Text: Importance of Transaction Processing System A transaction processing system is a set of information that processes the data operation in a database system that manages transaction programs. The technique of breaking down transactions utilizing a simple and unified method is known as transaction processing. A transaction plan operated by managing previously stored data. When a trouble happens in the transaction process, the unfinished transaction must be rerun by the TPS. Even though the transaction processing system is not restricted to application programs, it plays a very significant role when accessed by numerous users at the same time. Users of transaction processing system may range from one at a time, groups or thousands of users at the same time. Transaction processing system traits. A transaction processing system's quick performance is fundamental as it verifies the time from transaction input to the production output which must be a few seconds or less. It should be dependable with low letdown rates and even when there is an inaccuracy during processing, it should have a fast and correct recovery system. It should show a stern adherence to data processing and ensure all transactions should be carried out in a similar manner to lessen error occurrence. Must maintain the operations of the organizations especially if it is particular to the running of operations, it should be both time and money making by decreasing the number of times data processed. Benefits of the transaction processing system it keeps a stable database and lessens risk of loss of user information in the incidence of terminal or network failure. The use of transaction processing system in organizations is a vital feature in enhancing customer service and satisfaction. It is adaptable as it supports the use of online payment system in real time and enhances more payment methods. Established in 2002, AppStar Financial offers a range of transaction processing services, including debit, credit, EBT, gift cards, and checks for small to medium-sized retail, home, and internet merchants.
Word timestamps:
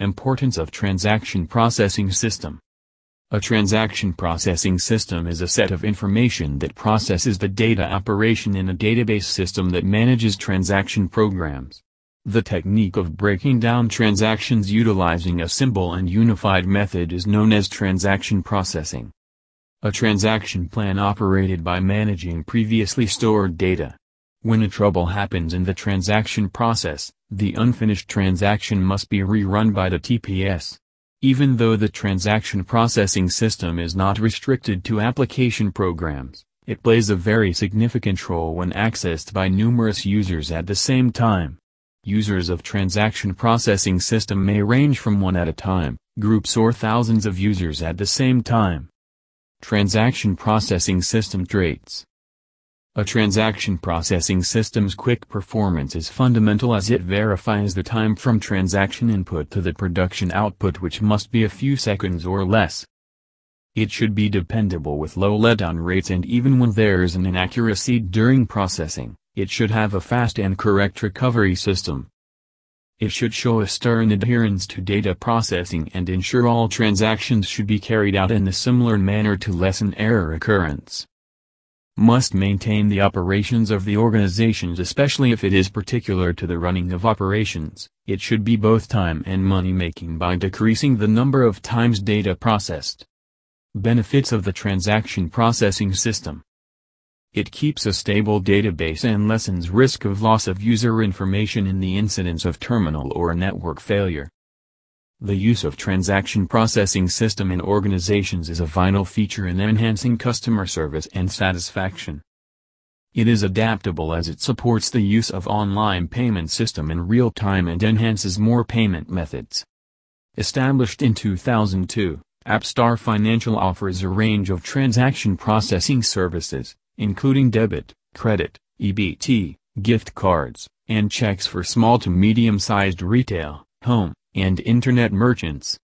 Importance 0.00 0.58
of 0.58 0.70
Transaction 0.70 1.48
Processing 1.48 2.12
System 2.12 2.60
A 3.32 3.40
transaction 3.40 4.12
processing 4.12 4.78
system 4.78 5.26
is 5.26 5.40
a 5.40 5.48
set 5.48 5.72
of 5.72 5.84
information 5.84 6.60
that 6.60 6.76
processes 6.76 7.36
the 7.36 7.48
data 7.48 7.82
operation 7.82 8.54
in 8.54 8.68
a 8.68 8.74
database 8.74 9.24
system 9.24 9.70
that 9.70 9.82
manages 9.82 10.36
transaction 10.36 11.08
programs. 11.08 11.82
The 12.24 12.42
technique 12.42 12.96
of 12.96 13.16
breaking 13.16 13.58
down 13.58 13.88
transactions 13.88 14.70
utilizing 14.70 15.40
a 15.40 15.48
simple 15.48 15.94
and 15.94 16.08
unified 16.08 16.64
method 16.64 17.12
is 17.12 17.26
known 17.26 17.52
as 17.52 17.68
transaction 17.68 18.44
processing. 18.44 19.10
A 19.82 19.90
transaction 19.90 20.68
plan 20.68 21.00
operated 21.00 21.64
by 21.64 21.80
managing 21.80 22.44
previously 22.44 23.08
stored 23.08 23.58
data. 23.58 23.96
When 24.42 24.62
a 24.62 24.68
trouble 24.68 25.06
happens 25.06 25.54
in 25.54 25.64
the 25.64 25.74
transaction 25.74 26.50
process, 26.50 27.10
the 27.30 27.54
unfinished 27.54 28.08
transaction 28.08 28.82
must 28.82 29.10
be 29.10 29.18
rerun 29.18 29.74
by 29.74 29.88
the 29.88 29.98
TPS. 29.98 30.78
Even 31.20 31.56
though 31.56 31.76
the 31.76 31.88
transaction 31.88 32.64
processing 32.64 33.28
system 33.28 33.78
is 33.78 33.94
not 33.94 34.18
restricted 34.18 34.82
to 34.84 35.00
application 35.00 35.70
programs, 35.70 36.44
it 36.66 36.82
plays 36.82 37.10
a 37.10 37.16
very 37.16 37.52
significant 37.52 38.28
role 38.28 38.54
when 38.54 38.72
accessed 38.72 39.32
by 39.32 39.48
numerous 39.48 40.06
users 40.06 40.50
at 40.50 40.66
the 40.66 40.74
same 40.74 41.10
time. 41.10 41.58
Users 42.04 42.48
of 42.48 42.62
transaction 42.62 43.34
processing 43.34 44.00
system 44.00 44.46
may 44.46 44.62
range 44.62 44.98
from 44.98 45.20
one 45.20 45.36
at 45.36 45.48
a 45.48 45.52
time, 45.52 45.98
groups 46.18 46.56
or 46.56 46.72
thousands 46.72 47.26
of 47.26 47.38
users 47.38 47.82
at 47.82 47.98
the 47.98 48.06
same 48.06 48.42
time. 48.42 48.88
Transaction 49.60 50.34
processing 50.34 51.02
system 51.02 51.44
traits. 51.44 52.04
A 52.98 53.04
transaction 53.04 53.78
processing 53.78 54.42
system's 54.42 54.96
quick 54.96 55.28
performance 55.28 55.94
is 55.94 56.08
fundamental 56.08 56.74
as 56.74 56.90
it 56.90 57.00
verifies 57.00 57.72
the 57.72 57.84
time 57.84 58.16
from 58.16 58.40
transaction 58.40 59.08
input 59.08 59.52
to 59.52 59.60
the 59.60 59.72
production 59.72 60.32
output 60.32 60.80
which 60.80 61.00
must 61.00 61.30
be 61.30 61.44
a 61.44 61.48
few 61.48 61.76
seconds 61.76 62.26
or 62.26 62.44
less. 62.44 62.84
It 63.76 63.92
should 63.92 64.16
be 64.16 64.28
dependable 64.28 64.98
with 64.98 65.16
low 65.16 65.38
letdown 65.38 65.84
rates 65.84 66.10
and 66.10 66.26
even 66.26 66.58
when 66.58 66.72
there 66.72 67.04
is 67.04 67.14
an 67.14 67.24
inaccuracy 67.24 68.00
during 68.00 68.48
processing, 68.48 69.14
it 69.36 69.48
should 69.48 69.70
have 69.70 69.94
a 69.94 70.00
fast 70.00 70.40
and 70.40 70.58
correct 70.58 71.00
recovery 71.00 71.54
system. 71.54 72.08
It 72.98 73.12
should 73.12 73.32
show 73.32 73.60
a 73.60 73.68
stern 73.68 74.10
adherence 74.10 74.66
to 74.66 74.80
data 74.80 75.14
processing 75.14 75.88
and 75.94 76.10
ensure 76.10 76.48
all 76.48 76.68
transactions 76.68 77.46
should 77.46 77.68
be 77.68 77.78
carried 77.78 78.16
out 78.16 78.32
in 78.32 78.48
a 78.48 78.52
similar 78.52 78.98
manner 78.98 79.36
to 79.36 79.52
lessen 79.52 79.94
error 79.94 80.32
occurrence. 80.32 81.06
Must 82.00 82.32
maintain 82.32 82.88
the 82.88 83.00
operations 83.00 83.72
of 83.72 83.84
the 83.84 83.96
organizations 83.96 84.78
especially 84.78 85.32
if 85.32 85.42
it 85.42 85.52
is 85.52 85.68
particular 85.68 86.32
to 86.32 86.46
the 86.46 86.56
running 86.56 86.92
of 86.92 87.04
operations, 87.04 87.88
it 88.06 88.20
should 88.20 88.44
be 88.44 88.54
both 88.54 88.86
time 88.86 89.24
and 89.26 89.44
money 89.44 89.72
making 89.72 90.16
by 90.16 90.36
decreasing 90.36 90.96
the 90.96 91.08
number 91.08 91.42
of 91.42 91.60
times 91.60 91.98
data 91.98 92.36
processed. 92.36 93.04
Benefits 93.74 94.30
of 94.30 94.44
the 94.44 94.52
transaction 94.52 95.28
processing 95.28 95.92
system 95.92 96.44
it 97.32 97.50
keeps 97.50 97.84
a 97.84 97.92
stable 97.92 98.40
database 98.40 99.02
and 99.02 99.26
lessens 99.26 99.68
risk 99.68 100.04
of 100.04 100.22
loss 100.22 100.46
of 100.46 100.62
user 100.62 101.02
information 101.02 101.66
in 101.66 101.80
the 101.80 101.98
incidence 101.98 102.44
of 102.44 102.60
terminal 102.60 103.12
or 103.12 103.34
network 103.34 103.80
failure. 103.80 104.30
The 105.20 105.34
use 105.34 105.64
of 105.64 105.76
transaction 105.76 106.46
processing 106.46 107.08
system 107.08 107.50
in 107.50 107.60
organizations 107.60 108.48
is 108.48 108.60
a 108.60 108.66
vital 108.66 109.04
feature 109.04 109.48
in 109.48 109.60
enhancing 109.60 110.16
customer 110.16 110.64
service 110.64 111.08
and 111.12 111.28
satisfaction. 111.28 112.22
It 113.14 113.26
is 113.26 113.42
adaptable 113.42 114.14
as 114.14 114.28
it 114.28 114.40
supports 114.40 114.90
the 114.90 115.00
use 115.00 115.28
of 115.28 115.48
online 115.48 116.06
payment 116.06 116.52
system 116.52 116.88
in 116.88 117.08
real 117.08 117.32
time 117.32 117.66
and 117.66 117.82
enhances 117.82 118.38
more 118.38 118.62
payment 118.62 119.10
methods. 119.10 119.64
Established 120.36 121.02
in 121.02 121.14
2002, 121.14 122.20
AppStar 122.46 122.96
Financial 122.96 123.58
offers 123.58 124.04
a 124.04 124.08
range 124.08 124.50
of 124.50 124.62
transaction 124.62 125.36
processing 125.36 126.00
services, 126.00 126.76
including 126.96 127.50
debit, 127.50 127.92
credit, 128.14 128.56
EBT, 128.80 129.56
gift 129.82 130.14
cards, 130.14 130.68
and 130.86 131.10
checks 131.10 131.44
for 131.44 131.64
small 131.64 131.98
to 131.98 132.08
medium-sized 132.08 133.02
retail, 133.02 133.64
home, 133.82 134.14
and 134.40 134.60
internet 134.60 135.12
merchants. 135.12 135.76